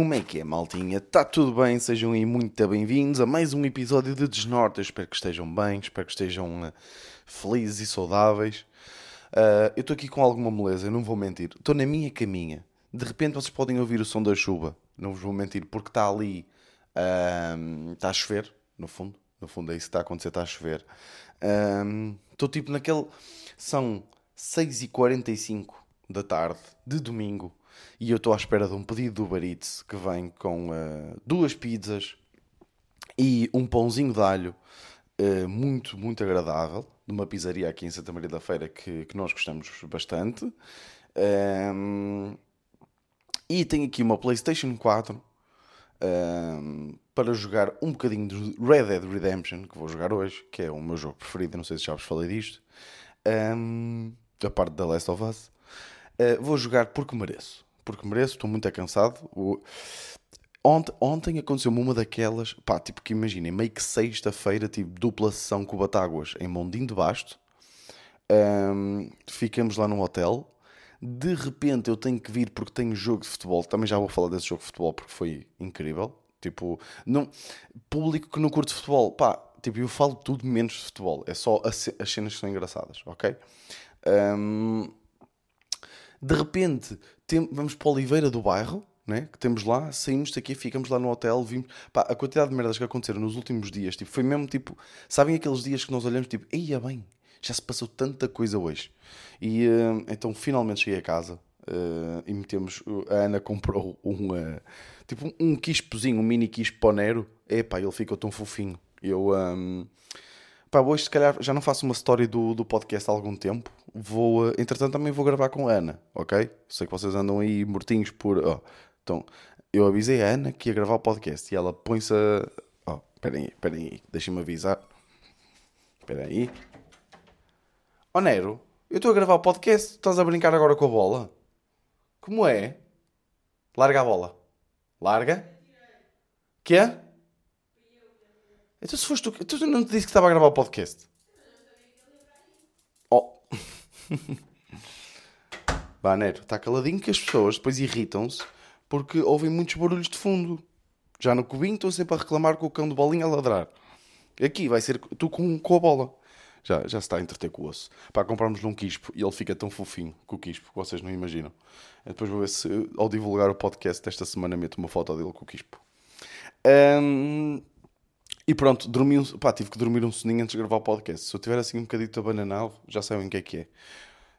[0.00, 0.96] Como é que é, maltinha?
[0.96, 1.78] Está tudo bem?
[1.78, 4.80] Sejam aí muito bem-vindos a mais um episódio de Desnorte.
[4.80, 6.72] espero que estejam bem, espero que estejam uh,
[7.26, 8.64] felizes e saudáveis.
[9.30, 11.50] Uh, eu estou aqui com alguma moleza, não vou mentir.
[11.54, 12.64] Estou na minha caminha.
[12.90, 14.74] De repente vocês podem ouvir o som da chuva.
[14.96, 16.46] Não vos vou mentir, porque está ali.
[16.96, 19.14] Uh, está a chover, no fundo.
[19.38, 20.82] No fundo é isso que está a acontecer, está a chover.
[22.32, 23.04] Estou tipo naquele.
[23.54, 24.02] São
[24.34, 25.74] 6h45
[26.08, 27.52] da tarde de domingo
[27.98, 31.20] e eu estou à espera de um pedido do Uber Eats que vem com uh,
[31.26, 32.16] duas pizzas
[33.18, 34.54] e um pãozinho de alho
[35.20, 39.16] uh, muito, muito agradável de uma pizzaria aqui em Santa Maria da Feira que, que
[39.16, 40.52] nós gostamos bastante.
[41.16, 42.36] Um,
[43.48, 45.20] e tenho aqui uma PlayStation 4
[46.02, 50.70] um, para jogar um bocadinho de Red Dead Redemption, que vou jogar hoje, que é
[50.70, 51.56] o meu jogo preferido.
[51.56, 52.62] Não sei se já vos falei disto.
[53.26, 55.50] Um, a parte da Last of Us.
[56.18, 57.64] Uh, vou jogar porque mereço.
[57.84, 59.28] Porque mereço, estou muito cansado.
[60.62, 65.64] Ontem, ontem aconteceu-me uma daquelas, pá, tipo que imaginem, meio que sexta-feira tive dupla sessão
[65.64, 67.38] com o Batáguas em Mondinho de Basto.
[68.30, 70.46] Um, ficamos lá num hotel.
[71.00, 73.64] De repente eu tenho que vir porque tenho jogo de futebol.
[73.64, 76.14] Também já vou falar desse jogo de futebol porque foi incrível.
[76.42, 77.30] Tipo, não,
[77.88, 81.24] público que não curte futebol, pá, tipo, eu falo tudo menos de futebol.
[81.26, 83.36] É só as, as cenas que são engraçadas, ok?
[84.06, 84.90] Um,
[86.22, 86.98] de repente,
[87.30, 89.28] tem, vamos para Oliveira do Bairro, né?
[89.32, 91.68] que temos lá, saímos daqui, ficamos lá no hotel, vimos.
[91.92, 94.76] Pá, a quantidade de merdas que aconteceram nos últimos dias, tipo, foi mesmo tipo.
[95.08, 97.04] Sabem aqueles dias que nós olhamos, tipo, ia bem,
[97.40, 98.90] já se passou tanta coisa hoje.
[99.40, 101.34] E uh, então finalmente cheguei a casa
[101.68, 102.82] uh, e metemos.
[103.08, 104.32] A Ana comprou um.
[104.32, 104.60] Uh,
[105.06, 107.28] tipo um, quispozinho, um mini quispo Nero.
[107.48, 108.78] Epá, ele ficou tão fofinho.
[109.00, 109.30] Eu.
[109.30, 109.86] Um,
[110.70, 113.70] pá, hoje se calhar já não faço uma story do, do podcast há algum tempo.
[113.92, 116.50] Vou, entretanto, também vou gravar com a Ana, ok?
[116.68, 118.38] Sei que vocês andam aí mortinhos por.
[118.38, 118.60] Oh,
[119.02, 119.24] então,
[119.72, 122.92] eu avisei a Ana que ia gravar o podcast e ela põe-se a.
[122.92, 124.80] Oh, esperem aí, esperem aí, deixem-me avisar.
[126.00, 126.50] Espera aí.
[128.14, 131.32] Oh Nero, eu estou a gravar o podcast, estás a brincar agora com a bola?
[132.20, 132.76] Como é?
[133.76, 134.36] Larga a bola.
[135.00, 135.48] Larga?
[136.62, 137.09] Que é?
[138.82, 141.06] Então se foste tu, tu não te disse que estava a gravar o podcast?
[143.10, 143.40] Oh.
[146.02, 148.42] Vá, Nero, está caladinho que as pessoas depois irritam-se
[148.88, 150.62] porque ouvem muitos barulhos de fundo.
[151.18, 153.68] Já no cubinho estou sempre a reclamar com o cão de bolinha a ladrar.
[154.42, 156.14] Aqui vai ser tu com, com a bola.
[156.64, 157.90] Já, já se está a entreter com o osso.
[158.12, 161.10] Para comprarmos um quispo e ele fica tão fofinho com o quispo que vocês não
[161.10, 161.52] imaginam.
[162.06, 165.32] Eu depois vou ver se ao divulgar o podcast desta semana meto uma foto dele
[165.32, 165.78] com o quispo.
[166.66, 167.62] Um,
[168.50, 171.24] e pronto, dormi um, pá, tive que dormir um soninho antes de gravar o podcast.
[171.24, 173.60] Se eu tiver assim um bocadinho abananado, já sabem o que é que é.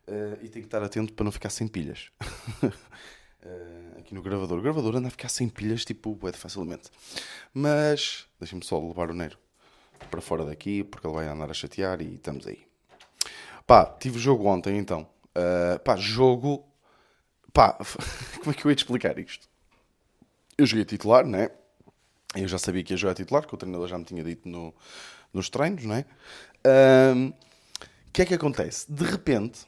[0.06, 2.12] Uh, e tenho que estar atento para não ficar sem pilhas.
[2.62, 2.74] uh,
[3.98, 4.60] aqui no gravador.
[4.60, 6.90] O gravador anda a ficar sem pilhas, tipo, é facilmente.
[7.54, 9.38] Mas, deixem-me só levar o Nero
[10.10, 12.60] para fora daqui, porque ele vai andar a chatear e estamos aí.
[13.66, 15.08] Pá, tive jogo ontem então.
[15.30, 16.68] Uh, pá, jogo.
[17.54, 17.78] Pá,
[18.44, 19.48] como é que eu ia te explicar isto?
[20.58, 21.50] Eu joguei titular, né?
[22.36, 24.74] Eu já sabia que ia jogar titular, que o treinador já me tinha dito no,
[25.34, 26.06] nos treinos, não é?
[28.08, 28.92] O que é que acontece?
[28.92, 29.66] De repente,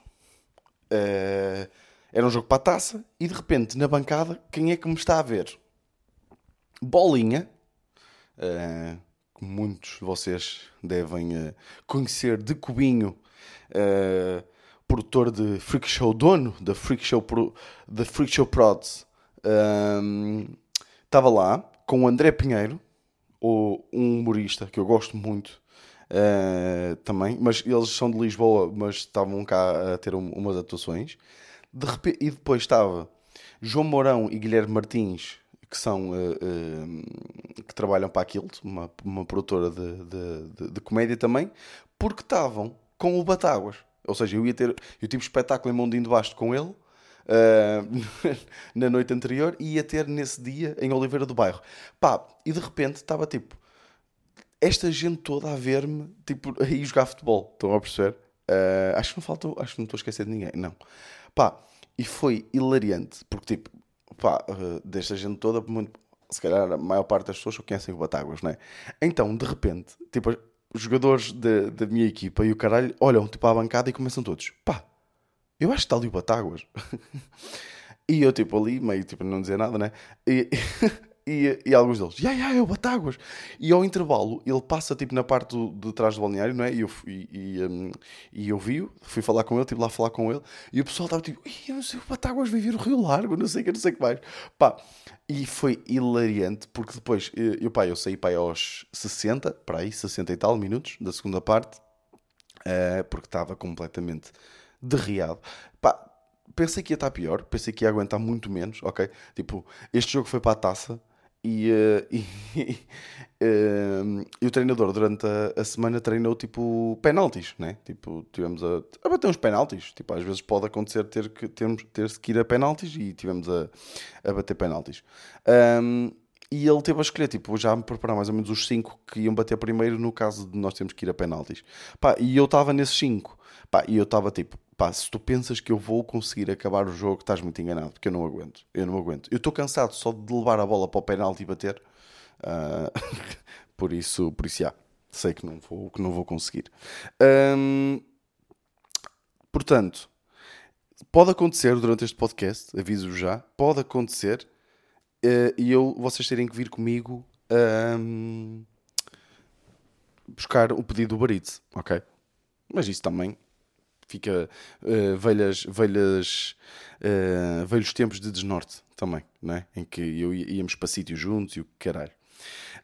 [0.91, 1.69] uh,
[2.11, 4.95] era um jogo para a taça, e de repente, na bancada, quem é que me
[4.95, 5.57] está a ver?
[6.81, 7.49] Bolinha,
[8.37, 8.99] uh,
[9.37, 11.55] que muitos de vocês devem uh,
[11.87, 13.17] conhecer de Cubinho,
[14.87, 17.25] produtor de Freak Show, dono da Freak Show,
[17.87, 19.07] da Freak Show Prods,
[21.05, 22.79] estava lá com o André Pinheiro,
[23.39, 25.61] ou um humorista que eu gosto muito
[26.09, 31.17] uh, também, mas eles são de Lisboa, mas estavam cá a ter um, umas atuações.
[31.73, 33.09] De repente, e depois estava
[33.61, 35.37] João Mourão e Guilherme Martins,
[35.69, 40.71] que são uh, uh, que trabalham para a Kilt, uma, uma produtora de, de, de,
[40.71, 41.51] de comédia também,
[41.97, 43.77] porque estavam com o Batáguas.
[44.07, 46.73] Ou seja, eu ia ter, eu tive espetáculo em Mondinho de Basto com ele
[47.25, 48.35] uh,
[48.75, 51.61] na noite anterior e ia ter nesse dia em Oliveira do Bairro.
[51.99, 53.57] Pá, e de repente estava tipo
[54.63, 57.51] esta gente toda a ver-me tipo, aí jogar futebol.
[57.53, 58.15] Estão a perceber?
[58.49, 60.51] Uh, acho que não faltou, acho que não estou a esquecer de ninguém.
[60.55, 60.73] Não.
[61.35, 61.59] Pá,
[61.97, 63.69] e foi hilariante, porque tipo,
[64.17, 65.99] pá, uh, desta gente toda, muito,
[66.29, 68.57] se calhar a maior parte das pessoas só conhecem o Batáguas, não é?
[69.01, 70.35] Então, de repente, tipo,
[70.73, 74.51] os jogadores da minha equipa e o caralho olham tipo à bancada e começam todos,
[74.65, 74.83] pá,
[75.63, 76.65] eu acho que está ali o Batáguas.
[78.09, 79.91] e eu, tipo, ali, meio, tipo, não dizer nada, né?
[80.27, 80.49] E,
[81.25, 83.17] E, e alguns deles, ya, ya, é o Batáguas.
[83.57, 86.73] E ao intervalo, ele passa tipo na parte do, de trás do balneário, não é?
[86.73, 87.91] E eu, e, e, um,
[88.33, 91.07] e eu vi-o, fui falar com ele, estive lá falar com ele, e o pessoal
[91.07, 93.65] estava tipo, eu não sei, o Batáguas vai vir o Rio Largo, não sei o
[93.65, 94.19] que, não sei o que mais.
[94.57, 94.75] Pá,
[95.29, 97.31] e foi hilariante, porque depois,
[97.61, 101.39] eu, pá, eu saí para aos 60, para aí, 60 e tal minutos da segunda
[101.39, 101.77] parte,
[102.67, 104.31] uh, porque estava completamente
[104.83, 105.39] derriado.
[105.81, 105.97] Pá,
[106.55, 109.09] pensei que ia estar pior, pensei que ia aguentar muito menos, ok?
[109.35, 111.01] Tipo, este jogo foi para a taça
[111.43, 112.07] e, uh,
[112.55, 112.79] e,
[113.41, 117.77] uh, e, o treinador durante a, a, semana treinou tipo penaltis, né?
[117.83, 119.91] Tipo, tivemos a, a bater uns penaltis.
[119.91, 123.49] Tipo, às vezes pode acontecer ter que termos, ter que ir a penaltis e tivemos
[123.49, 123.69] a,
[124.23, 125.03] a bater penaltis.
[125.81, 126.11] Um,
[126.49, 129.21] e ele teve a escolher, tipo, já me preparar mais ou menos os 5 que
[129.21, 131.63] iam bater primeiro no caso de nós termos que ir a penaltis.
[131.99, 133.37] Pá, e eu estava nesses 5.
[133.71, 136.91] Pá, e eu estava tipo, pá, se tu pensas que eu vou conseguir acabar o
[136.91, 138.65] jogo, estás muito enganado, porque eu não aguento.
[138.73, 139.29] Eu não aguento.
[139.31, 141.81] Eu estou cansado só de levar a bola para o penalti e bater.
[142.39, 142.91] Uh,
[143.77, 144.73] por isso, por isso, já,
[145.11, 146.71] sei que não vou, que não vou conseguir.
[147.57, 148.01] Um,
[149.51, 150.09] portanto,
[151.11, 154.47] pode acontecer durante este podcast, aviso já, pode acontecer
[155.25, 157.25] uh, e eu, vocês terem que vir comigo
[157.99, 158.63] um,
[160.27, 162.01] buscar o pedido do Baritz, ok?
[162.73, 163.37] Mas isso também
[164.07, 164.49] fica
[164.81, 166.55] uh, velhas, velhas,
[167.01, 169.65] uh, velhos tempos de desnorte também, né?
[169.75, 172.11] em que eu íamos para sítios juntos e o caralho.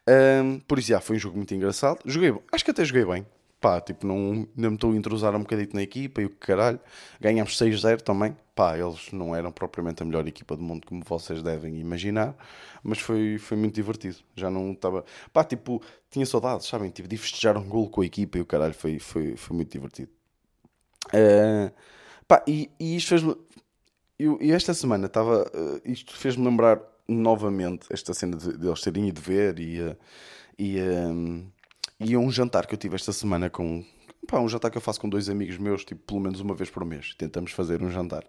[0.08, 2.00] Um, por isso, já, foi um jogo muito engraçado.
[2.06, 3.26] Joguei, acho que até joguei bem.
[3.60, 6.80] Pá, tipo, não, não me estou a entrosar um bocadinho na equipa e o caralho.
[7.20, 8.34] Ganhámos 6-0 também.
[8.54, 12.34] Pá, eles não eram propriamente a melhor equipa do mundo, como vocês devem imaginar.
[12.82, 14.16] Mas foi, foi muito divertido.
[14.34, 15.04] Já não estava.
[15.32, 16.90] Pá, tipo, tinha saudades, sabem?
[16.90, 19.70] Tipo, de festejar um gol com a equipa e o caralho foi, foi, foi muito
[19.70, 20.10] divertido.
[21.14, 21.72] Uh,
[22.26, 23.36] pá, e, e isto fez-me.
[24.18, 25.50] E esta semana estava.
[25.54, 29.96] Uh, isto fez-me lembrar novamente esta cena de, de eles terem ver e, uh,
[30.58, 31.50] e, um,
[31.98, 33.84] e um jantar que eu tive esta semana com.
[34.26, 36.70] Pá, um jantar que eu faço com dois amigos meus, tipo, pelo menos uma vez
[36.70, 37.14] por mês.
[37.14, 38.24] Tentamos fazer um jantar.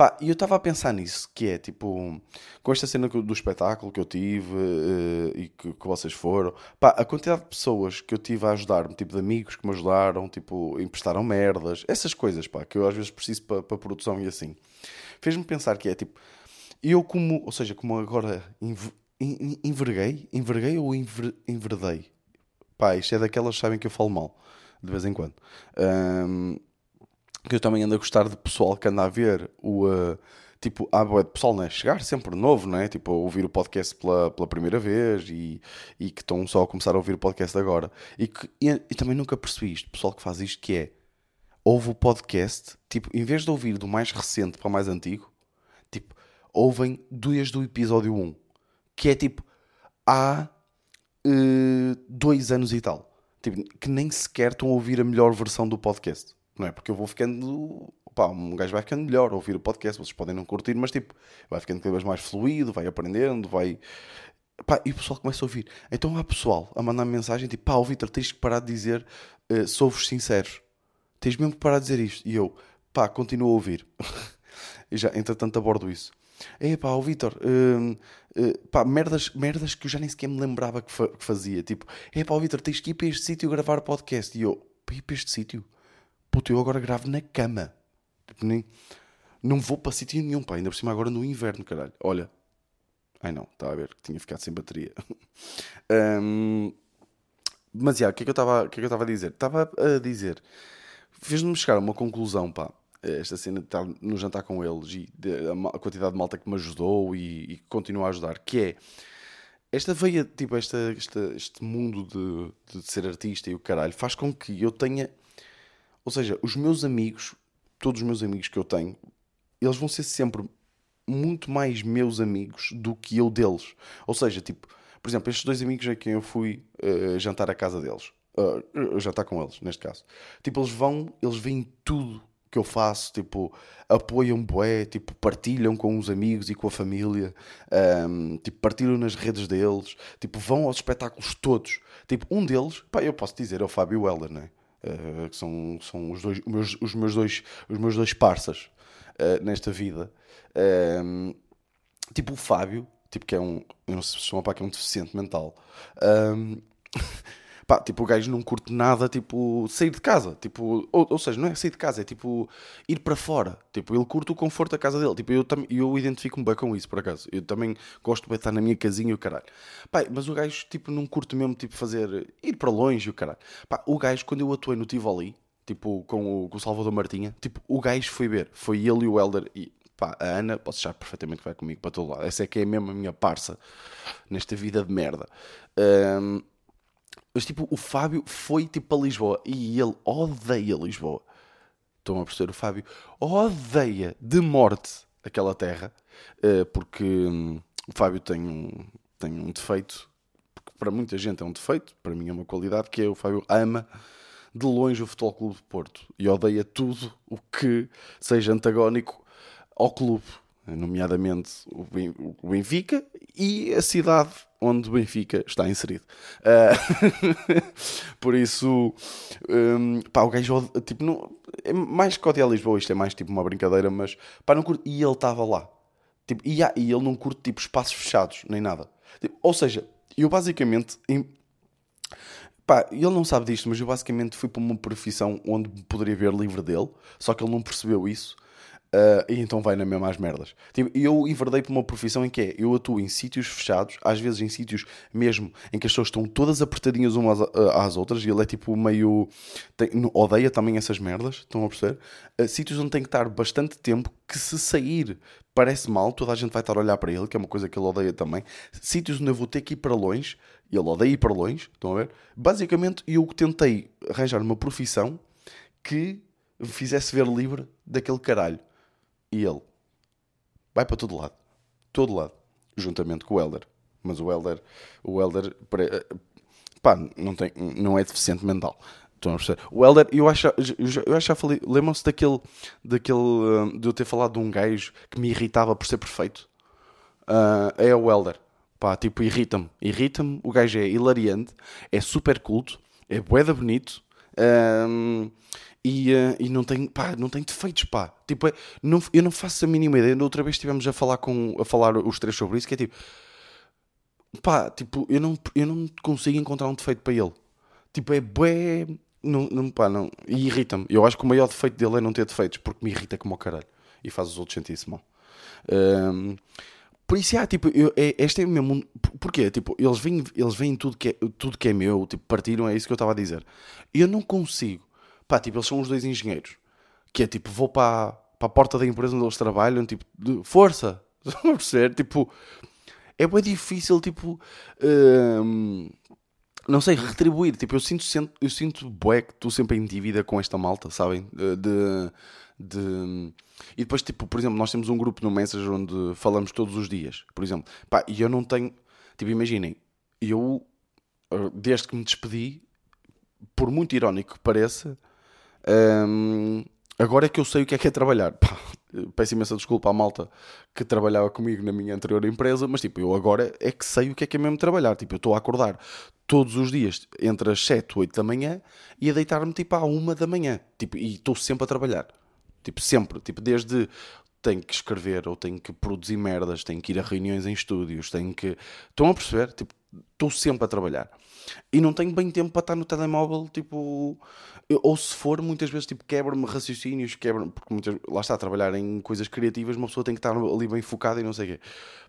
[0.00, 2.18] Pá, e eu estava a pensar nisso, que é tipo,
[2.62, 6.94] com esta cena do espetáculo que eu tive uh, e que, que, vocês foram, pá,
[6.96, 10.26] a quantidade de pessoas que eu tive a ajudar-me, tipo de amigos que me ajudaram,
[10.26, 14.26] tipo, emprestaram merdas, essas coisas, pá, que eu às vezes preciso para pa produção e
[14.26, 14.56] assim,
[15.20, 16.18] fez-me pensar que é tipo,
[16.82, 18.42] eu como, ou seja, como agora
[19.20, 22.06] enverguei, enverguei ou enver, enverdei?
[22.78, 24.34] Pá, isto é daquelas que sabem que eu falo mal,
[24.82, 25.34] de vez em quando.
[25.76, 26.56] Um,
[27.48, 29.86] que eu também ando a gostar de pessoal que anda a ver o.
[29.86, 30.18] Uh,
[30.60, 31.70] tipo, há ah, pessoal, né?
[31.70, 32.88] Chegar sempre novo, né?
[32.88, 35.60] Tipo, ouvir o podcast pela, pela primeira vez e,
[35.98, 37.90] e que estão só a começar a ouvir o podcast agora.
[38.18, 40.92] E, que, e, e também nunca percebi isto, pessoal que faz isto, que é
[41.64, 45.30] ouve o podcast, tipo, em vez de ouvir do mais recente para o mais antigo,
[45.90, 46.14] tipo,
[46.52, 48.34] ouvem desde o episódio 1,
[48.96, 49.44] que é tipo,
[50.06, 50.48] há
[51.26, 53.08] uh, dois anos e tal.
[53.42, 56.72] Tipo, que nem sequer estão a ouvir a melhor versão do podcast não é?
[56.72, 57.92] Porque eu vou ficando.
[58.14, 60.90] Pá, um gajo vai ficando melhor a ouvir o podcast, vocês podem não curtir, mas
[60.90, 61.14] tipo,
[61.48, 63.78] vai ficando cada vez mais fluido, vai aprendendo, vai.
[64.66, 65.66] Pá, e o pessoal começa a ouvir.
[65.90, 69.06] então há pessoal a mandar -me mensagem tipo, pá, Vitor, tens que parar de dizer
[69.50, 70.60] uh, sou-vos sinceros.
[71.18, 72.28] Tens mesmo que parar de dizer isto.
[72.28, 72.54] E eu,
[72.92, 73.86] pá, continuo a ouvir.
[74.90, 76.12] e já, entretanto, abordo isso.
[76.58, 77.92] É pá, o Vitor, uh,
[78.40, 81.62] uh, pá, merdas, merdas que eu já nem sequer me lembrava que, fa que fazia.
[81.62, 84.36] Tipo, é pá, o Vitor, tens que ir para este sítio gravar podcast.
[84.36, 85.64] E eu, para ir para este sítio?
[86.30, 87.72] Puto, eu agora gravo na cama.
[88.26, 88.64] Tipo, nem,
[89.42, 90.56] não vou para sítio nenhum, pá.
[90.56, 91.92] Ainda por cima agora no inverno, caralho.
[92.02, 92.30] Olha.
[93.22, 94.92] Ai não, estava a ver que tinha ficado sem bateria.
[96.22, 96.72] um,
[97.72, 99.30] mas, já, o que é que eu estava a dizer?
[99.30, 100.42] Estava a dizer,
[101.10, 102.72] fez-me chegar a uma conclusão, pá.
[103.02, 105.08] Esta cena de estar no jantar com eles e
[105.74, 108.76] a, quantidade de malta que me ajudou e, e que continua a ajudar, que é
[109.72, 114.14] esta veia, tipo, esta, esta, este mundo de, de ser artista e o caralho, faz
[114.14, 115.08] com que eu tenha
[116.04, 117.34] ou seja, os meus amigos,
[117.78, 118.96] todos os meus amigos que eu tenho,
[119.60, 120.44] eles vão ser sempre
[121.06, 123.74] muito mais meus amigos do que eu deles.
[124.06, 124.68] Ou seja, tipo,
[125.02, 128.98] por exemplo, estes dois amigos a quem eu fui uh, jantar à casa deles, uh,
[128.98, 130.04] jantar com eles, neste caso,
[130.42, 133.52] tipo, eles vão, eles veem tudo que eu faço, tipo,
[133.88, 137.32] apoiam bué, tipo, partilham com os amigos e com a família,
[137.70, 141.78] um, ehm, tipo, partilham nas redes deles, tipo, vão aos espetáculos todos.
[142.08, 144.50] Tipo, um deles, pá, eu posso dizer, é o Fábio Weller, né?
[144.84, 148.70] Uh, que são, são os, dois, os, meus, os, meus dois, os meus dois parças
[149.18, 150.12] uh, nesta vida.
[150.54, 151.34] Um, ehm,
[152.14, 154.66] tipo o Fábio, tipo que é um, eu não sei se chama para que é
[154.66, 155.54] um deficiente mental.
[156.02, 156.60] Um,
[157.70, 161.40] pá, tipo, o gajo não curte nada, tipo, sair de casa, tipo, ou, ou seja,
[161.40, 162.48] não é sair de casa, é tipo,
[162.88, 166.44] ir para fora, tipo, ele curte o conforto da casa dele, tipo, eu, eu identifico-me
[166.44, 169.18] bem com isso, por acaso, eu também gosto de estar na minha casinha e o
[169.18, 169.44] caralho,
[169.88, 173.14] pá, mas o gajo, tipo, não curte mesmo, tipo, fazer, ir para longe e o
[173.14, 176.90] caralho, pá, o gajo, quando eu atuei no Tivoli, tipo, com o, com o Salvador
[176.90, 180.58] Martinha, tipo, o gajo foi ver, foi ele e o Helder, e pá, a Ana,
[180.58, 182.94] posso achar perfeitamente que vai comigo para todo lado, essa é que é mesmo a
[182.94, 183.56] minha parça
[184.28, 185.28] nesta vida de merda.
[185.78, 186.42] Um,
[187.32, 191.22] mas tipo, o Fábio foi tipo para Lisboa e ele odeia Lisboa.
[191.98, 192.50] Estão a perceber?
[192.50, 192.84] O Fábio
[193.18, 195.92] odeia de morte aquela terra
[196.38, 198.70] uh, porque um, o Fábio tem um,
[199.18, 200.08] tem um defeito,
[200.54, 203.14] porque para muita gente é um defeito, para mim é uma qualidade, que é o
[203.14, 203.86] Fábio ama
[204.54, 207.88] de longe o Futebol Clube de Porto e odeia tudo o que
[208.20, 209.24] seja antagónico
[209.76, 210.24] ao clube,
[210.66, 213.04] nomeadamente o Benfica
[213.36, 216.04] e a cidade onde o Benfica está inserido.
[216.40, 217.64] Uh,
[218.20, 218.94] por isso,
[219.48, 221.30] um, pá, o gajo, tipo, não,
[221.64, 224.82] é mais que odiar Lisboa, isto é mais tipo uma brincadeira, mas pá, não curto,
[224.86, 225.68] e ele estava lá.
[226.26, 228.88] Tipo, e, e ele não curte tipo espaços fechados, nem nada.
[229.20, 230.98] Tipo, ou seja, eu basicamente.
[231.08, 231.26] Em,
[232.66, 236.32] pá, ele não sabe disto, mas eu basicamente fui para uma profissão onde poderia ver
[236.32, 236.88] livre dele,
[237.18, 238.36] só que ele não percebeu isso.
[238.92, 240.52] Uh, então vai na mesma às merdas.
[240.72, 244.18] Tipo, eu enverdei para uma profissão em que é, eu atuo em sítios fechados, às
[244.18, 247.40] vezes em sítios mesmo em que as pessoas estão todas apertadinhas umas
[247.74, 249.28] às outras, e ele é tipo meio.
[249.76, 251.98] Tem, odeia também essas merdas, estão a perceber?
[252.40, 255.16] Uh, sítios onde tem que estar bastante tempo, que se sair
[255.54, 257.68] parece mal, toda a gente vai estar a olhar para ele, que é uma coisa
[257.68, 258.42] que ele odeia também.
[258.72, 260.36] Sítios onde eu vou ter que ir para longe,
[260.70, 262.10] e ele odeia ir para longe, estão a ver?
[262.36, 265.18] Basicamente, eu tentei arranjar uma profissão
[265.82, 266.20] que
[266.58, 268.58] me fizesse ver livre daquele caralho.
[269.32, 269.60] E ele
[270.74, 271.34] vai para todo lado.
[271.92, 272.32] Todo lado.
[272.76, 273.66] Juntamente com o Elder.
[274.02, 274.62] Mas o Elder,
[275.04, 275.54] o Elder,
[276.80, 278.78] pá, não, tem, não é deficiente mental.
[279.14, 279.60] Estão a perceber?
[279.70, 280.46] O Elder, eu acho,
[281.06, 282.40] eu acho falei, lembram-se daquele,
[282.82, 286.48] daquele, uh, de eu ter falado de um gajo que me irritava por ser perfeito?
[287.28, 288.40] Uh, é o Elder.
[288.78, 289.68] Pá, tipo, irrita-me.
[289.82, 291.52] Irrita-me, o gajo é hilariante,
[291.92, 294.02] é super culto, é boeda bonito.
[294.88, 295.30] Um,
[295.84, 298.12] e, uh, e não tem, pá, não tem defeitos, pá.
[298.26, 300.14] Tipo, é, não, eu não faço a mínima ideia.
[300.14, 302.76] Da outra vez estivemos a falar, com, a falar os três sobre isso, que é
[302.76, 302.94] tipo,
[304.42, 307.32] pá, tipo, eu não, eu não consigo encontrar um defeito para ele.
[307.92, 308.86] Tipo, é bué,
[309.22, 310.86] não, não, pá, não, e irrita-me.
[310.88, 313.34] Eu acho que o maior defeito dele é não ter defeitos, porque me irrita como
[313.34, 313.66] o caralho.
[314.04, 315.02] E faz os outros sentir-se mal.
[315.70, 316.36] Um,
[317.06, 318.84] por isso, é, tipo, eu, é, este é mesmo.
[319.18, 319.50] Porquê?
[319.50, 322.76] Tipo, eles veem, eles veem tudo, que é, tudo que é meu, tipo, partiram, é
[322.76, 323.44] isso que eu estava a dizer.
[323.92, 324.89] Eu não consigo
[325.30, 326.56] Pá, tipo, eles são os dois engenheiros.
[327.12, 330.40] Que é tipo, vou para, para a porta da empresa onde eles trabalham, tipo, de
[330.42, 331.00] força.
[331.44, 331.94] Vão perceber?
[331.94, 332.28] Tipo,
[333.16, 334.40] é bem difícil, tipo,
[334.82, 335.88] hum,
[336.66, 337.54] não sei, retribuir.
[337.54, 338.04] Tipo, eu sinto,
[338.40, 341.28] eu sinto bué que estou sempre em dívida com esta malta, sabem?
[341.32, 342.10] De,
[342.58, 343.32] de,
[343.76, 346.88] E depois, tipo, por exemplo, nós temos um grupo no Messenger onde falamos todos os
[346.88, 347.72] dias, por exemplo.
[347.88, 348.74] Pá, e eu não tenho.
[349.16, 349.76] Tipo, imaginem,
[350.20, 350.66] eu,
[351.54, 352.62] desde que me despedi,
[353.54, 354.98] por muito irónico que pareça,
[355.68, 356.64] um,
[356.98, 358.32] agora é que eu sei o que é que é trabalhar.
[358.32, 358.58] Pá,
[359.14, 360.28] peço imensa desculpa à malta
[360.74, 364.14] que trabalhava comigo na minha anterior empresa, mas tipo, eu agora é que sei o
[364.14, 364.96] que é que é mesmo trabalhar.
[364.96, 365.78] Tipo, eu estou a acordar
[366.26, 368.60] todos os dias entre as 7 e 8 da manhã
[369.00, 370.60] e a deitar-me tipo à 1 da manhã.
[370.78, 372.06] Tipo, e estou sempre a trabalhar.
[372.62, 373.20] Tipo, sempre.
[373.20, 373.88] Tipo, desde
[374.42, 378.10] tenho que escrever ou tenho que produzir merdas, tenho que ir a reuniões em estúdios,
[378.10, 378.56] tenho que.
[378.88, 379.52] Estão a perceber?
[379.52, 379.74] Tipo,
[380.12, 381.10] estou sempre a trabalhar.
[381.72, 384.18] E não tenho bem tempo para estar no telemóvel, tipo.
[384.82, 388.72] Ou se for, muitas vezes, tipo, quebra-me raciocínios, quebra porque muitas, lá está a trabalhar
[388.74, 391.48] em coisas criativas, uma pessoa tem que estar ali bem focada e não sei o
[391.52, 391.60] quê.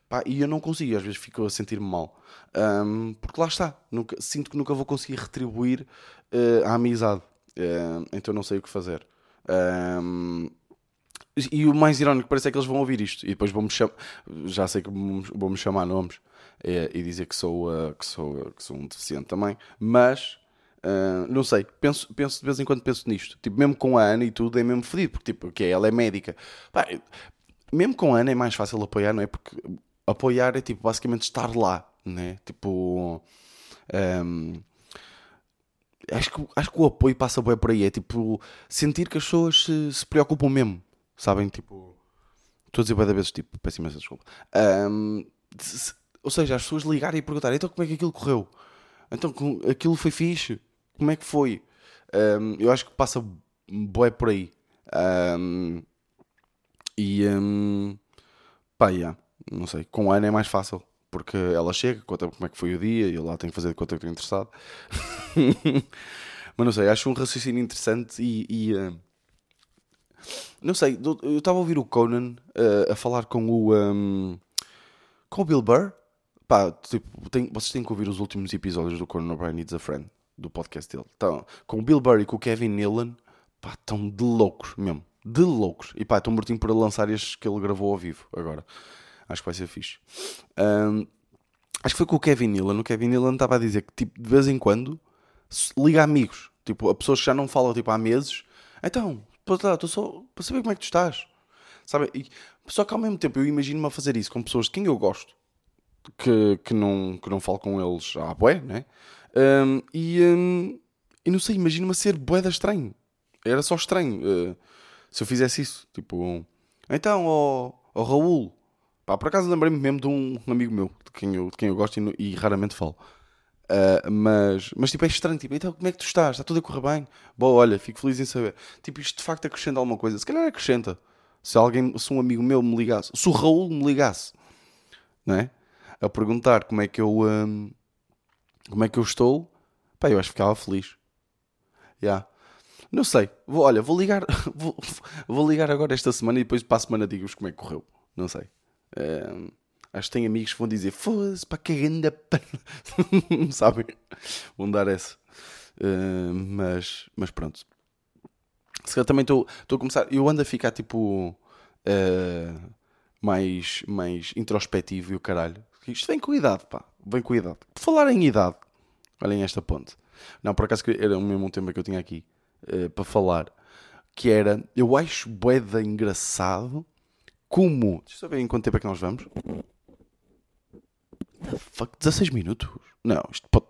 [0.07, 2.21] Pá, e eu não consigo, às vezes fico a sentir-me mal.
[2.55, 5.88] Um, porque lá está, nunca, sinto que nunca vou conseguir retribuir
[6.31, 7.21] uh, a amizade.
[7.57, 9.07] Uh, então não sei o que fazer.
[9.50, 10.51] Um,
[11.51, 13.93] e o mais irónico parece é que eles vão ouvir isto e depois vão-me chamar,
[14.45, 16.19] já sei que vão-me chamar nomes
[16.63, 20.37] é, e dizer que sou, uh, que, sou, que sou um deficiente também, mas
[20.83, 23.37] uh, não sei, penso, penso de vez em quando penso nisto.
[23.41, 25.91] Tipo, mesmo com a Ana e tudo é mesmo fedido, porque tipo, que ela é
[25.91, 26.35] médica.
[26.71, 26.87] Pá,
[27.71, 29.27] mesmo com a Ana é mais fácil apoiar, não é?
[29.27, 29.57] Porque
[30.05, 32.37] apoiar é tipo basicamente estar lá, né?
[32.45, 33.21] Tipo.
[33.93, 34.53] Um,
[36.11, 37.83] acho, que, acho que o apoio passa bem por aí.
[37.83, 38.39] É tipo
[38.69, 40.81] sentir que as pessoas se, se preocupam mesmo,
[41.15, 41.47] sabem?
[41.49, 41.95] Tipo.
[42.67, 44.23] Estou a dizer várias vezes, tipo, peço imensa desculpa.
[44.89, 45.25] Um,
[46.23, 48.47] ou seja, as pessoas ligarem e perguntarem então como é que aquilo correu?
[49.11, 49.33] Então
[49.69, 50.59] aquilo foi fixe?
[50.97, 51.61] Como é que foi?
[52.13, 53.23] Um, eu acho que passa
[53.69, 54.51] boé por aí.
[55.39, 55.81] Um,
[56.97, 57.97] e um,
[58.77, 59.17] pá, yeah,
[59.51, 60.83] não sei, com a Ana é mais fácil.
[61.09, 63.55] porque ela chega, conta como é que foi o dia e eu lá tenho que
[63.55, 64.49] fazer de conta que estou interessado.
[66.57, 68.45] Mas não sei, acho um raciocínio interessante e.
[68.49, 68.97] e uh,
[70.61, 73.75] não sei, eu estava a ouvir o Conan uh, a falar com o.
[73.75, 74.37] Um,
[75.29, 75.93] com o Bill Burr.
[76.51, 79.79] Pá, tipo, tem, vocês têm que ouvir os últimos episódios do Conan O'Brien Needs a
[79.79, 80.05] Friend,
[80.38, 81.08] do podcast dele.
[81.15, 83.13] Então, com o Bill Burr e com o Kevin Nealon,
[83.62, 85.01] pá, estão de loucos mesmo.
[85.25, 85.93] De loucos.
[85.96, 88.65] E pá, estou mortinho para lançar estes que ele gravou ao vivo agora.
[89.29, 90.00] Acho que vai ser fixe.
[90.60, 91.08] Um,
[91.81, 92.79] acho que foi com o Kevin Nealon.
[92.79, 95.00] O Kevin Nealon estava a dizer que, tipo, de vez em quando,
[95.77, 96.51] liga amigos.
[96.65, 98.43] Tipo, a pessoas que já não falam, tipo, há meses.
[98.84, 101.25] Então, estou só para saber como é que tu estás.
[101.86, 102.12] Sabe?
[102.13, 102.27] E,
[102.67, 104.98] só que ao mesmo tempo eu imagino-me a fazer isso com pessoas de quem eu
[104.98, 105.34] gosto.
[106.17, 108.86] Que, que, não, que não falo com eles à bué, né?
[109.36, 110.79] Um, e, um,
[111.27, 112.93] não sei, imagino-me ser bué da estranho.
[113.46, 114.55] Era só estranho uh,
[115.12, 115.88] se eu fizesse isso.
[115.93, 116.46] Tipo,
[116.89, 118.53] então, ó oh, oh, Raul,
[119.05, 121.75] Pá, por acaso lembrei-me mesmo de um amigo meu, de quem eu, de quem eu
[121.75, 122.96] gosto e, e raramente falo.
[123.63, 126.31] Uh, mas, mas tipo, é estranho, tipo, então como é que tu estás?
[126.31, 127.08] Está tudo a correr bem?
[127.38, 128.55] Bom, olha, fico feliz em saber.
[128.81, 130.17] Tipo, isto de facto acrescenta alguma coisa.
[130.17, 130.98] Se calhar acrescenta.
[131.43, 134.31] Se alguém, se um amigo meu me ligasse, se o Raul me ligasse,
[135.25, 135.50] não é?
[136.01, 137.72] A perguntar como é que eu, um,
[138.70, 139.51] como é que eu estou,
[140.00, 140.98] pá, eu acho que ficava feliz.
[142.01, 142.08] Já.
[142.08, 142.27] Yeah.
[142.91, 143.29] Não sei.
[143.48, 144.75] Vou, olha, vou ligar, vou,
[145.27, 147.86] vou ligar agora esta semana e depois para a semana digo-vos como é que correu.
[148.15, 148.50] Não sei.
[148.98, 149.51] Uh,
[149.93, 152.12] acho que tem amigos que vão dizer foda-se, para que grande
[153.51, 153.86] Sabem?
[154.58, 155.15] Vão dar essa.
[155.79, 157.65] Uh, mas, mas pronto.
[158.84, 160.12] Se eu também estou a começar.
[160.12, 161.29] Eu ando a ficar tipo.
[161.88, 162.72] Uh,
[163.22, 165.63] mais, mais introspectivo e o caralho.
[165.88, 166.83] Isto vem com idade, pá.
[167.05, 167.57] Vem com idade.
[167.73, 168.55] Por falar em idade,
[169.21, 169.97] olhem esta ponte.
[170.43, 172.23] Não, por acaso era o mesmo tema que eu tinha aqui
[172.63, 173.51] uh, para falar.
[174.13, 176.85] Que era, eu acho boeda engraçado
[177.47, 178.03] como.
[178.05, 179.25] Deixa eu ver em quanto tempo é que nós vamos.
[181.50, 181.97] The fuck?
[182.00, 182.69] 16 minutos?
[183.03, 183.65] Não, isto pode.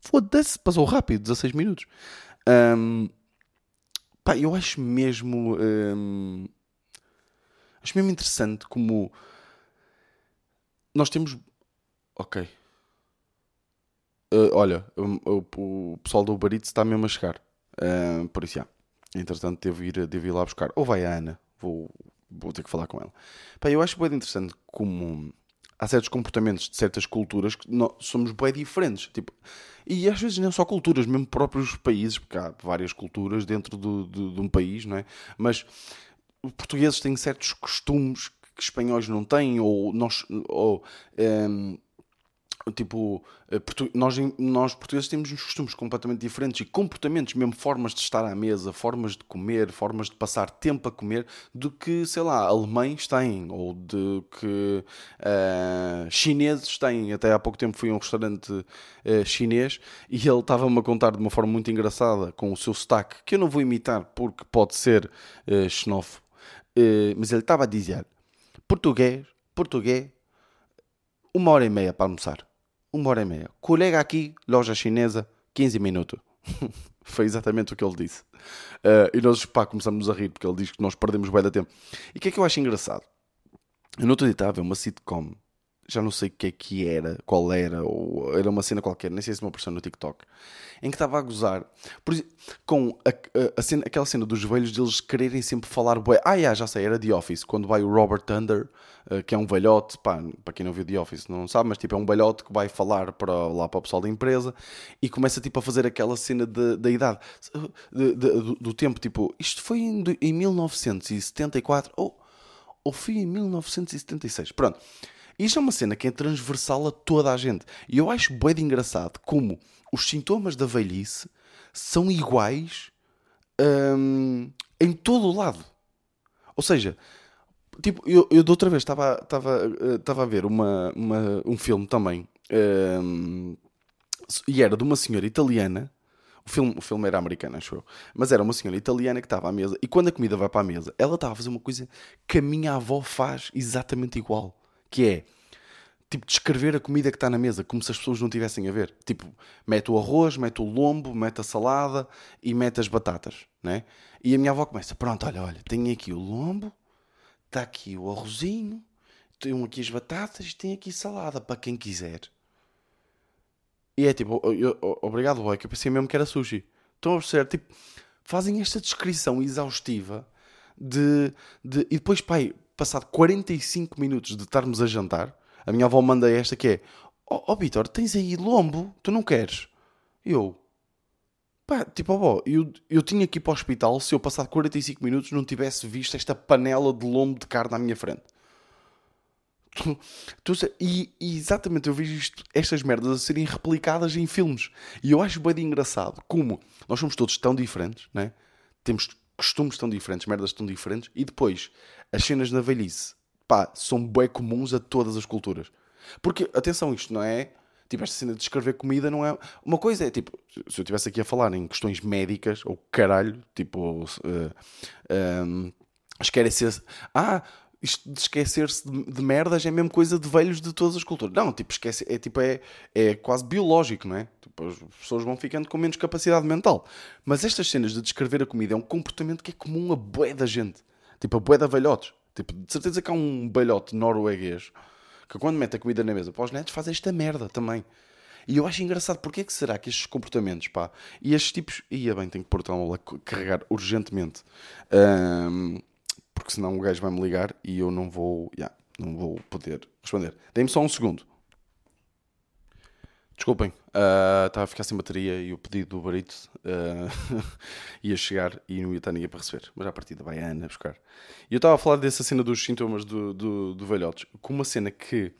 [0.00, 1.86] Foda-se, passou rápido, 16 minutos.
[2.48, 3.08] Um,
[4.24, 5.56] pá, eu acho mesmo.
[5.58, 6.46] Um,
[7.82, 9.12] acho mesmo interessante como.
[10.96, 11.36] Nós temos.
[12.18, 12.48] Ok.
[14.32, 17.36] Uh, olha, o, o, pessoal do Uber Eats está mesmo a chegar.
[17.78, 18.66] Uh, por isso, já.
[19.14, 20.70] Entretanto, devo ir, devo ir lá buscar.
[20.74, 21.38] Ou vai a Ana.
[21.60, 21.90] Vou,
[22.30, 23.12] vou ter que falar com ela.
[23.60, 25.34] Pá, eu acho bem interessante como
[25.78, 29.08] há certos comportamentos de certas culturas que nós somos bem diferentes.
[29.08, 29.34] Tipo,
[29.86, 34.06] e às vezes não só culturas, mesmo próprios países, porque há várias culturas dentro do,
[34.06, 35.04] do, de um país, não é?
[35.36, 35.66] Mas
[36.42, 40.24] os portugueses têm certos costumes que espanhóis não têm, ou nós.
[40.48, 40.82] Ou,
[41.18, 41.78] um,
[42.72, 43.60] tipo, eh,
[43.94, 48.34] nós, nós portugueses temos uns costumes completamente diferentes e comportamentos, mesmo formas de estar à
[48.34, 53.06] mesa, formas de comer, formas de passar tempo a comer, do que, sei lá, alemães
[53.06, 54.84] têm, ou de que
[55.20, 57.12] uh, chineses têm.
[57.12, 59.78] Até há pouco tempo fui a um restaurante uh, chinês
[60.10, 63.36] e ele estava-me a contar de uma forma muito engraçada, com o seu sotaque, que
[63.36, 65.10] eu não vou imitar porque pode ser
[65.46, 66.26] uh, xenófobo,
[67.16, 68.04] mas ele estava a dizer
[68.68, 70.10] português, português,
[71.34, 72.46] uma hora e meia para almoçar
[72.96, 73.50] uma hora e meia.
[73.60, 76.18] Colega aqui, loja chinesa, 15 minutos.
[77.02, 78.22] Foi exatamente o que ele disse.
[78.82, 81.50] Uh, e nós, pá, começamos a rir porque ele diz que nós perdemos bem da
[81.50, 81.70] tempo.
[82.14, 83.02] E o que é que eu acho engraçado?
[83.98, 85.32] Eu não estou a uma sitcom,
[85.88, 89.10] já não sei o que é que era, qual era, ou era uma cena qualquer,
[89.10, 90.24] nem sei se me apareceu no TikTok,
[90.82, 91.64] em que estava a gozar
[92.04, 92.14] por,
[92.64, 96.20] com a, a, a cena, aquela cena dos velhos deles quererem sempre falar bué.
[96.24, 98.68] Ah, yeah, já sei, era The Office, quando vai o Robert Thunder
[99.08, 101.78] eh, que é um velhote, pá, para quem não viu The Office não sabe, mas
[101.78, 104.52] tipo é um velhote que vai falar para, lá para o pessoal da empresa
[105.00, 107.20] e começa tipo a fazer aquela cena da idade,
[107.92, 112.18] de, de, do, do, tempo, tipo, isto foi em, em 1974 ou,
[112.82, 114.78] ou foi em 1976, pronto.
[115.38, 117.64] Isto é uma cena que é transversal a toda a gente.
[117.88, 119.58] E eu acho bem engraçado como
[119.92, 121.28] os sintomas da velhice
[121.72, 122.90] são iguais
[123.60, 125.64] hum, em todo o lado.
[126.56, 126.96] Ou seja,
[127.82, 132.26] Tipo, eu, eu de outra vez estava, estava a ver uma, uma, um filme também.
[132.50, 133.56] Um, ehm,
[134.48, 135.90] e era de uma senhora italiana.
[136.44, 137.84] O filme, o filme era americano, acho eu.
[138.14, 139.76] Mas era uma senhora italiana que estava à mesa.
[139.82, 141.88] E quando a comida vai para a mesa, ela estava a fazer uma coisa
[142.26, 144.56] que a minha avó faz exatamente igual.
[144.90, 145.24] Que é,
[146.08, 148.72] tipo, descrever a comida que está na mesa, como se as pessoas não tivessem a
[148.72, 148.94] ver.
[149.04, 149.26] Tipo,
[149.66, 152.08] mete o arroz, mete o lombo, mete a salada
[152.42, 153.84] e mete as batatas, né?
[154.22, 156.72] E a minha avó começa, pronto, olha, olha, tenho aqui o lombo,
[157.46, 158.82] está aqui o arrozinho,
[159.38, 162.20] tem aqui as batatas e tem aqui salada para quem quiser.
[163.96, 164.40] E é tipo,
[165.00, 166.64] obrigado, boy, que eu pensei mesmo que era sushi.
[166.96, 167.46] Estão a perceber?
[167.46, 167.74] Tipo,
[168.22, 170.28] fazem esta descrição exaustiva
[170.76, 171.32] de,
[171.64, 171.80] de.
[171.90, 175.36] E depois, pai, passado 45 minutos de estarmos a jantar,
[175.66, 176.80] A minha avó manda esta que é:
[177.28, 179.68] Ó oh, oh, Vitor, tens aí lombo, tu não queres?
[180.24, 180.56] Eu,
[181.66, 185.02] pá, tipo, avó, eu, eu tinha que ir para o hospital se eu passado 45
[185.02, 188.22] minutos não tivesse visto esta panela de lombo de carne à minha frente.
[189.76, 189.98] Tu,
[190.42, 194.70] tu, e, e, exatamente eu vejo isto, estas merdas a serem replicadas em filmes.
[195.02, 196.58] E eu acho bem engraçado como
[196.88, 198.32] nós somos todos tão diferentes, né?
[198.86, 201.70] temos costumes tão diferentes, merdas tão diferentes, e depois
[202.12, 203.14] as cenas na velhice
[203.46, 205.70] pá, são bem comuns a todas as culturas.
[206.20, 207.52] Porque, atenção, isto não é.
[207.88, 209.36] Tipo, esta cena de escrever comida não é.
[209.64, 210.36] Uma coisa é, tipo,
[210.68, 214.04] se eu estivesse aqui a falar em questões médicas, ou caralho, tipo.
[214.04, 215.72] Uh, um,
[216.20, 216.82] esquecer-se.
[217.14, 217.42] Ah,
[217.86, 221.04] isto de esquecer-se de, de, merdas é a mesma coisa de velhos de todas as
[221.04, 221.34] culturas.
[221.34, 222.60] Não, tipo, esquece, é, tipo, é,
[222.94, 224.28] é quase biológico, não é?
[224.40, 226.86] Tipo, as pessoas vão ficando com menos capacidade mental.
[227.24, 230.34] Mas estas cenas de descrever a comida é um comportamento que é comum a bué
[230.34, 230.84] da gente.
[231.20, 232.12] Tipo, a bué da velhotes.
[232.34, 234.70] Tipo, de certeza que há um velhote norueguês
[235.28, 237.84] que quando mete a comida na mesa para os netos faz esta merda também.
[238.46, 241.82] E eu acho engraçado, porque é que será que estes comportamentos, pá, e estes tipos,
[241.90, 244.44] ia bem, tenho que pôr a carregar urgentemente,
[244.92, 245.80] um,
[246.36, 249.88] porque senão o gajo vai me ligar e eu não vou, yeah, não vou poder
[250.02, 250.36] responder.
[250.54, 251.24] Dê-me só um segundo.
[253.34, 257.42] Desculpem, uh, estava a ficar sem bateria e o pedido do barito uh,
[258.02, 259.70] ia chegar e não ia estar ninguém para receber.
[259.74, 260.96] Mas à partida vai a Ana buscar.
[261.50, 264.64] E eu estava a falar dessa cena dos sintomas do, do, do velhotes, com uma
[264.64, 265.32] cena que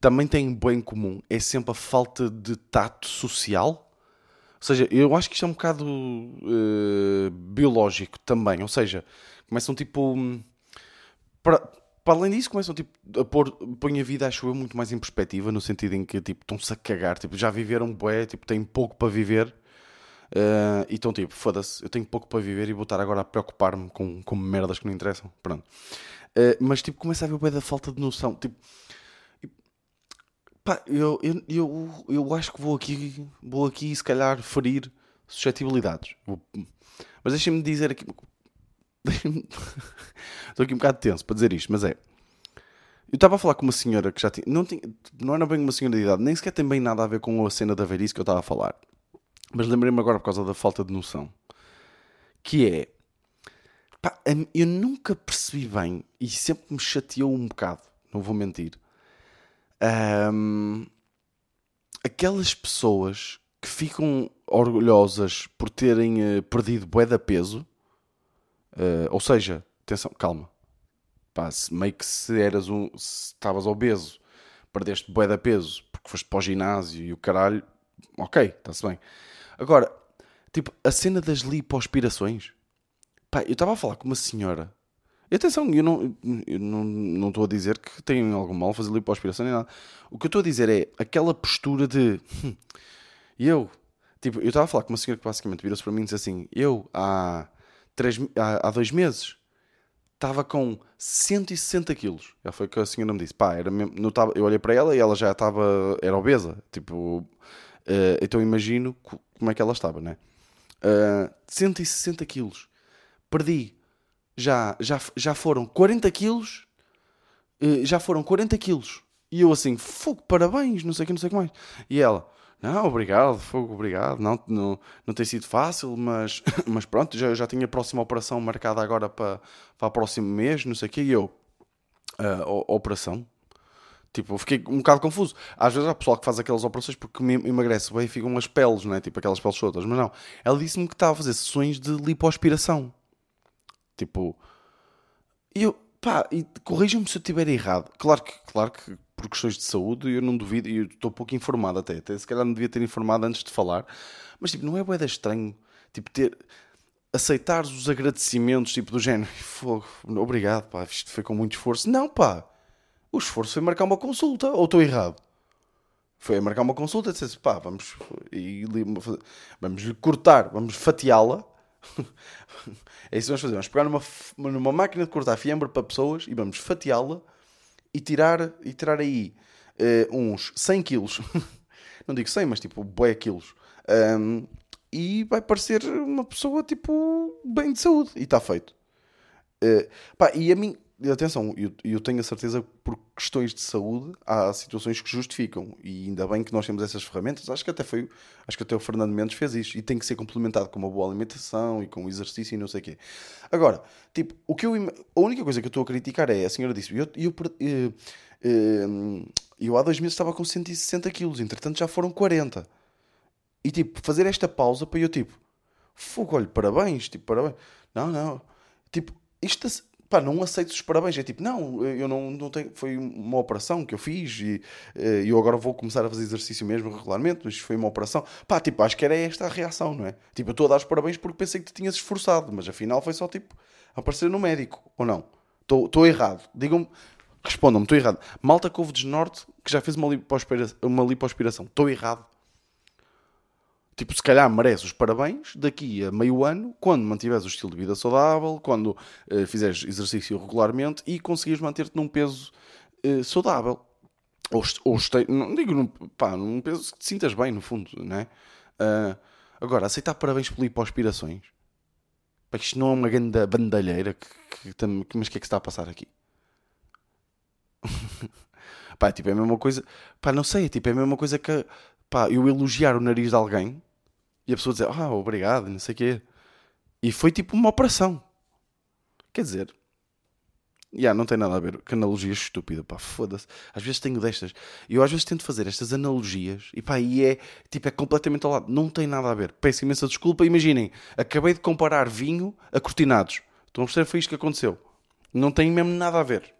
[0.00, 3.90] também tem bem comum, é sempre a falta de tato social.
[4.60, 8.60] Ou seja, eu acho que isto é um bocado uh, biológico também.
[8.60, 9.04] Ou seja,
[9.48, 10.14] começam tipo.
[10.14, 10.42] Hum,
[11.42, 11.58] para,
[12.04, 14.98] para além disso, começam tipo, a pôr, põe a vida, acho eu, muito mais em
[14.98, 18.64] perspectiva, no sentido em que tipo, estão-se a cagar, tipo, já viveram bué, tipo, têm
[18.64, 19.54] pouco para viver.
[20.30, 23.24] Uh, e estão tipo, foda-se, eu tenho pouco para viver e vou estar agora a
[23.24, 25.30] preocupar-me com, com merdas que não interessam.
[25.42, 25.64] Pronto.
[26.30, 28.34] Uh, mas tipo, começa a haver bué da falta de noção.
[28.34, 28.54] Tipo,
[30.64, 34.90] pá, eu, eu, eu, eu acho que vou aqui, vou aqui se calhar ferir
[35.26, 36.14] suscetibilidades.
[37.22, 38.04] Mas deixem-me dizer aqui,
[40.50, 41.96] Estou aqui um bocado tenso para dizer isto, mas é.
[43.10, 44.44] Eu estava a falar com uma senhora que já tinha.
[44.46, 44.82] Não, tinha,
[45.20, 47.46] não era bem uma senhora de idade, nem sequer tem bem nada a ver com
[47.46, 48.74] a cena da velhice que eu estava a falar.
[49.54, 51.32] Mas lembrei-me agora por causa da falta de noção.
[52.42, 52.88] Que é.
[54.00, 54.18] Pá,
[54.54, 57.82] eu nunca percebi bem e sempre me chateou um bocado,
[58.12, 58.72] não vou mentir.
[60.32, 60.86] Um,
[62.04, 67.66] aquelas pessoas que ficam orgulhosas por terem uh, perdido bué de peso
[68.78, 70.48] Uh, ou seja, atenção, calma.
[71.34, 72.88] Pá, se, meio que se eras um.
[72.96, 74.20] Se estavas obeso,
[74.72, 77.62] perdeste bué de peso porque foste para o ginásio e o caralho,
[78.16, 78.98] ok, está-se bem.
[79.58, 79.92] Agora,
[80.52, 82.52] tipo, a cena das lipoaspirações.
[83.30, 84.72] Pá, eu estava a falar com uma senhora.
[85.30, 88.90] E atenção, eu não eu não, não estou a dizer que tem algum mal fazer
[88.92, 89.68] lipoaspiração nem nada.
[90.10, 92.20] O que eu estou a dizer é aquela postura de.
[92.44, 92.56] Hum,
[93.38, 93.70] eu.
[94.20, 96.14] Tipo, eu estava a falar com uma senhora que basicamente virou-se para mim e disse
[96.14, 97.46] assim: Eu, há
[97.98, 99.36] três, há, há dois meses
[100.14, 102.34] estava com 160 quilos.
[102.44, 103.34] Já foi o que a senhora me disse.
[103.34, 106.58] Pá, era mesmo, não tava, eu olhei para ela e ela já estava, era obesa.
[106.72, 108.94] Tipo, uh, então imagino
[109.38, 110.16] como é que ela estava, né?
[110.82, 112.68] Uh, 160 quilos.
[113.30, 113.74] Perdi.
[114.36, 116.66] Já, já, já foram 40 quilos.
[117.62, 119.02] Uh, já foram 40 quilos.
[119.30, 121.50] E eu assim, fogo, parabéns, não sei o que, não sei o que mais.
[121.88, 122.28] E ela,
[122.60, 124.18] não, obrigado, fogo, obrigado.
[124.20, 128.40] Não, não, não tem sido fácil, mas, mas pronto, já, já tinha a próxima operação
[128.40, 129.40] marcada agora para,
[129.76, 131.02] para o próximo mês, não sei o quê.
[131.02, 131.30] E eu,
[132.20, 133.24] uh, operação?
[134.12, 135.34] Tipo, eu fiquei um bocado confuso.
[135.56, 138.46] Às vezes há pessoal que faz aquelas operações porque me emagrece bem e ficam umas
[138.48, 139.00] peles, não é?
[139.00, 139.84] Tipo aquelas peles soltas.
[139.84, 140.10] Mas não,
[140.44, 142.92] ela disse-me que estava a fazer sessões de lipoaspiração.
[143.96, 144.36] Tipo,
[145.54, 146.28] e eu, pá,
[146.64, 147.92] corrijam-me se eu estiver errado.
[147.98, 151.34] Claro que, claro que por questões de saúde, eu não duvido, e eu estou pouco
[151.34, 153.84] informado até, até se calhar não devia ter informado antes de falar,
[154.40, 155.54] mas tipo, não é boeda estranho,
[155.92, 156.38] tipo, ter,
[157.12, 159.84] aceitar os agradecimentos, tipo, do género, fogo,
[160.16, 161.90] obrigado, pá, isto foi com muito esforço.
[161.90, 162.44] Não, pá,
[163.10, 165.20] o esforço foi marcar uma consulta, ou estou errado?
[166.18, 167.96] Foi marcar uma consulta e disse pá, vamos,
[168.32, 168.64] e,
[169.60, 171.44] vamos cortar, vamos fatiá-la.
[173.10, 174.02] é isso que vamos fazer, vamos pegar numa,
[174.36, 177.20] numa máquina de cortar fiambre para pessoas e vamos fatiá-la
[177.98, 179.34] e tirar, e tirar aí
[180.12, 181.20] uh, uns 100 quilos,
[182.06, 183.56] não digo 100, mas tipo, boé quilos,
[184.16, 184.46] um,
[184.92, 188.72] e vai parecer uma pessoa tipo bem de saúde, e está feito.
[189.62, 194.16] Uh, pá, e a mim, atenção, eu, eu tenho a certeza por questões de saúde
[194.26, 197.48] há situações que justificam e ainda bem que nós temos essas ferramentas.
[197.48, 198.08] Acho que até foi,
[198.46, 200.90] acho que até o Fernando Mendes fez isso e tem que ser complementado com uma
[200.90, 202.98] boa alimentação e com exercício e não sei o quê.
[203.50, 203.82] Agora,
[204.12, 206.74] tipo, o que eu, a única coisa que eu estou a criticar é a senhora
[206.74, 207.94] disse, eu, eu, eu,
[208.44, 209.26] Hum,
[209.58, 212.66] eu há dois meses estava com 160 quilos, entretanto já foram 40.
[213.64, 215.38] E tipo, fazer esta pausa para eu tipo,
[215.94, 217.56] fogo, olha, parabéns, tipo, parabéns.
[217.94, 218.40] Não, não.
[218.92, 219.66] Tipo, isto,
[220.08, 221.16] pá, não aceito os parabéns.
[221.18, 224.62] É tipo, não, eu não, não tenho, foi uma operação que eu fiz e
[224.94, 228.24] eh, eu agora vou começar a fazer exercício mesmo regularmente, mas foi uma operação.
[228.46, 230.14] Pá, tipo, acho que era esta a reação, não é?
[230.34, 233.02] Tipo, eu estou a dar os parabéns porque pensei que te tinhas esforçado, mas afinal
[233.02, 233.54] foi só tipo,
[233.94, 235.24] aparecer no médico, ou não?
[235.60, 236.48] Estou errado.
[236.54, 236.88] Digam-me,
[237.44, 238.18] respondam-me, estou errado.
[238.40, 241.66] Malta que houve desnorte que já fez uma lipoaspiração.
[241.66, 242.24] Estou errado.
[243.98, 247.76] Tipo, se calhar merece os parabéns daqui a meio ano, quando mantiveres o estilo de
[247.78, 248.96] vida saudável, quando
[249.28, 252.52] uh, fizeres exercício regularmente e conseguires manter-te num peso
[253.04, 253.84] uh, saudável.
[254.52, 257.90] Ou, ou este, não digo num, pá, num peso que te sintas bem, no fundo,
[257.96, 258.28] não é?
[258.80, 259.18] Uh,
[259.60, 261.42] agora, aceitar parabéns por lipoaspirações.
[262.52, 265.48] Pá, isto não é uma grande bandalheira, que, que, mas o que é que se
[265.48, 266.06] está a passar aqui?
[268.96, 269.82] pá, tipo, é a mesma coisa.
[270.20, 271.66] Pá, não sei, tipo, é a mesma coisa que
[272.08, 273.82] pá, eu elogiar o nariz de alguém
[274.48, 276.22] e a pessoa dizer, ah, obrigado, não sei o quê.
[277.02, 278.24] E foi tipo uma operação.
[279.30, 279.74] Quer dizer,
[280.92, 281.82] yeah, não tem nada a ver.
[281.82, 283.46] Que analogia estúpida, pá, foda-se.
[283.74, 284.54] Às vezes tenho destas.
[284.88, 287.38] E eu às vezes tento fazer estas analogias e pá, e é
[287.70, 288.72] tipo, é completamente ao lado.
[288.72, 289.52] Não tem nada a ver.
[289.52, 290.46] Peço imensa desculpa.
[290.46, 293.42] Imaginem, acabei de comparar vinho a cortinados.
[293.66, 294.06] Estão a perceber?
[294.06, 294.78] Foi isto que aconteceu.
[295.32, 296.54] Não tem mesmo nada a ver.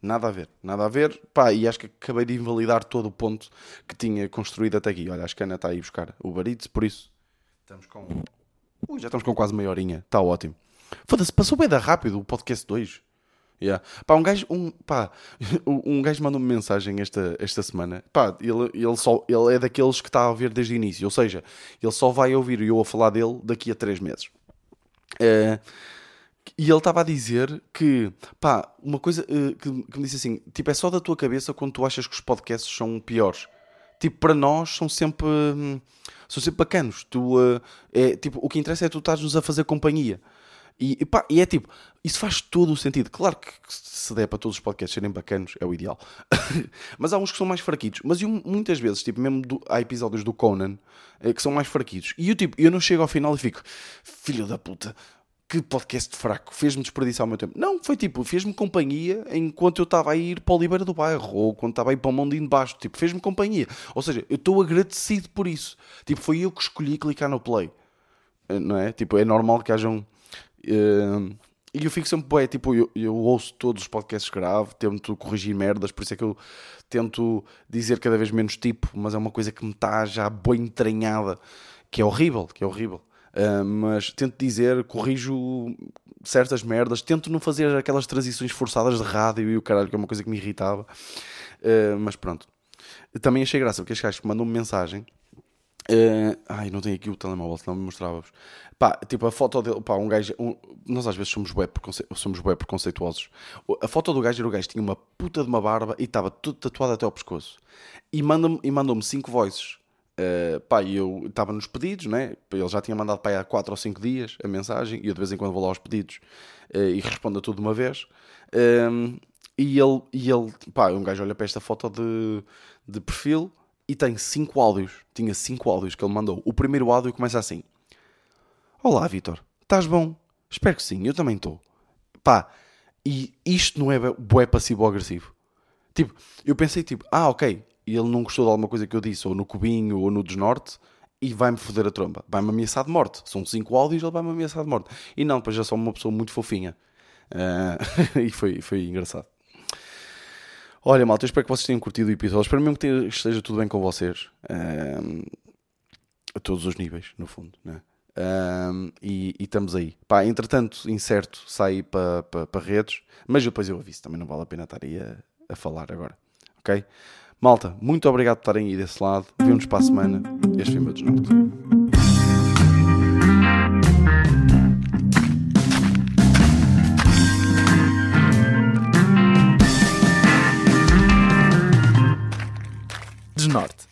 [0.00, 1.20] Nada a ver, nada a ver.
[1.34, 3.50] Pá, e acho que acabei de invalidar todo o ponto
[3.86, 5.10] que tinha construído até aqui.
[5.10, 7.11] Olha, acho que a Ana está aí buscar o barito, por isso
[7.62, 8.06] Estamos com.
[8.88, 9.98] Ui, já estamos com quase meia horinha.
[9.98, 10.54] Está ótimo.
[11.06, 13.00] Foda-se, passou bem da rápido o podcast 2.
[13.62, 13.82] Yeah.
[14.04, 15.12] Pá, um gajo, um, pá,
[15.64, 18.04] um gajo mandou-me mensagem esta, esta semana.
[18.12, 21.04] Pá, ele, ele, só, ele é daqueles que está a ouvir desde o início.
[21.06, 21.44] Ou seja,
[21.80, 24.26] ele só vai ouvir eu a falar dele daqui a 3 meses.
[25.14, 25.60] Uh,
[26.58, 30.42] e ele estava a dizer que, pá, uma coisa uh, que, que me disse assim:
[30.52, 33.46] tipo, é só da tua cabeça quando tu achas que os podcasts são piores.
[34.02, 35.28] Tipo, para nós são sempre.
[35.28, 35.80] Hum,
[36.28, 37.04] são sempre bacanos.
[37.08, 37.60] Tu, uh,
[37.92, 40.20] é, tipo, o que interessa é tu estás-nos a fazer companhia.
[40.80, 41.68] E, e, pá, e é tipo,
[42.02, 43.08] isso faz todo o sentido.
[43.10, 45.96] Claro que se der para todos os podcasts serem bacanos, é o ideal.
[46.98, 48.00] mas há uns que são mais fraquitos.
[48.04, 50.76] Mas eu, muitas vezes, tipo, mesmo do, há episódios do Conan
[51.20, 52.12] é, que são mais fraquitos.
[52.18, 53.62] E eu, tipo, eu não chego ao final e fico,
[54.02, 54.96] filho da puta,
[55.52, 57.52] que podcast fraco, fez-me desperdiçar o meu tempo.
[57.54, 61.34] Não, foi tipo, fez-me companhia enquanto eu estava a ir para o Oliveira do Bairro
[61.34, 62.74] ou quando estava a ir para o Mondinho de Baixo.
[62.80, 63.66] Tipo, fez-me companhia.
[63.94, 65.76] Ou seja, eu estou agradecido por isso.
[66.06, 67.70] Tipo, foi eu que escolhi clicar no play.
[68.48, 68.92] Eh, não é?
[68.92, 70.06] Tipo, é normal que hajam.
[70.66, 71.36] Uh,
[71.74, 75.54] e eu fico sempre, bué, tipo, eu, eu, ouço todos os podcasts gravo, tento corrigir
[75.54, 76.34] merdas, por isso é que eu
[76.88, 80.62] tento dizer cada vez menos tipo, mas é uma coisa que me está já bem
[80.62, 81.38] entranhada,
[81.90, 83.02] que é horrível, que é horrível.
[83.34, 85.74] Uh, mas tento dizer, corrijo
[86.22, 89.98] certas merdas, tento não fazer aquelas transições forçadas de rádio e o caralho, que é
[89.98, 90.86] uma coisa que me irritava.
[91.62, 92.46] Uh, mas pronto.
[93.20, 95.06] Também achei graça, porque este gajo mandou-me mensagem.
[95.90, 98.32] Uh, ai, não tenho aqui o telemóvel, senão me mostrava-vos.
[98.78, 100.34] Pá, tipo, a foto dele, pá, um gajo.
[100.38, 103.30] Um, nós às vezes somos bué, preconce, somos bué preconceituosos.
[103.80, 106.30] A foto do gajo era o gajo tinha uma puta de uma barba e estava
[106.30, 107.58] tudo tatuado até ao pescoço.
[108.12, 109.78] E mandou-me mandou cinco voices.
[110.18, 112.36] Uh, pá, eu estava nos pedidos, né?
[112.52, 115.18] Ele já tinha mandado para há 4 ou 5 dias a mensagem e eu de
[115.18, 116.20] vez em quando vou lá aos pedidos
[116.74, 118.06] uh, e respondo a tudo de uma vez.
[118.54, 119.18] Um,
[119.56, 122.42] e ele, e ele, pá, um gajo olha para esta foto de,
[122.86, 123.50] de perfil
[123.88, 124.92] e tem 5 áudios.
[125.14, 126.42] Tinha 5 áudios que ele mandou.
[126.44, 127.62] O primeiro áudio começa assim:
[128.82, 130.14] Olá, Vitor, estás bom?
[130.50, 131.60] Espero que sim, eu também estou.
[132.22, 132.48] Pá,
[133.04, 135.34] e isto não é bué passivo-agressivo.
[135.94, 139.00] Tipo, eu pensei, tipo, ah, ok, e ele não gostou de alguma coisa que eu
[139.00, 140.78] disse, ou no Cubinho, ou no Desnorte,
[141.20, 142.24] e vai-me foder a tromba.
[142.28, 143.22] Vai-me ameaçar de morte.
[143.24, 144.90] São cinco áudios, ele vai-me ameaçar de morte.
[145.16, 146.76] E não, depois já sou uma pessoa muito fofinha.
[147.30, 149.26] Uh, e foi, foi engraçado.
[150.84, 152.42] Olha, malta, eu espero que vocês tenham curtido o episódio.
[152.42, 154.28] Espero mesmo que esteja tudo bem com vocês.
[154.44, 155.24] Uh,
[156.34, 157.80] a todos os níveis, no fundo, né?
[158.16, 159.96] Um, e, e, estamos aí.
[160.06, 164.42] Pá, entretanto, incerto, sair para pa, pa redes, mas depois eu aviso, também não vale
[164.42, 165.16] a pena estar aí a,
[165.48, 166.16] a falar agora.
[166.58, 166.84] Ok?
[167.42, 169.26] Malta, muito obrigado por estarem aí desse lado.
[169.36, 170.22] Vemo-nos para a semana.
[170.56, 171.28] Este foi o meu desnorte.
[183.34, 183.91] Desnorte.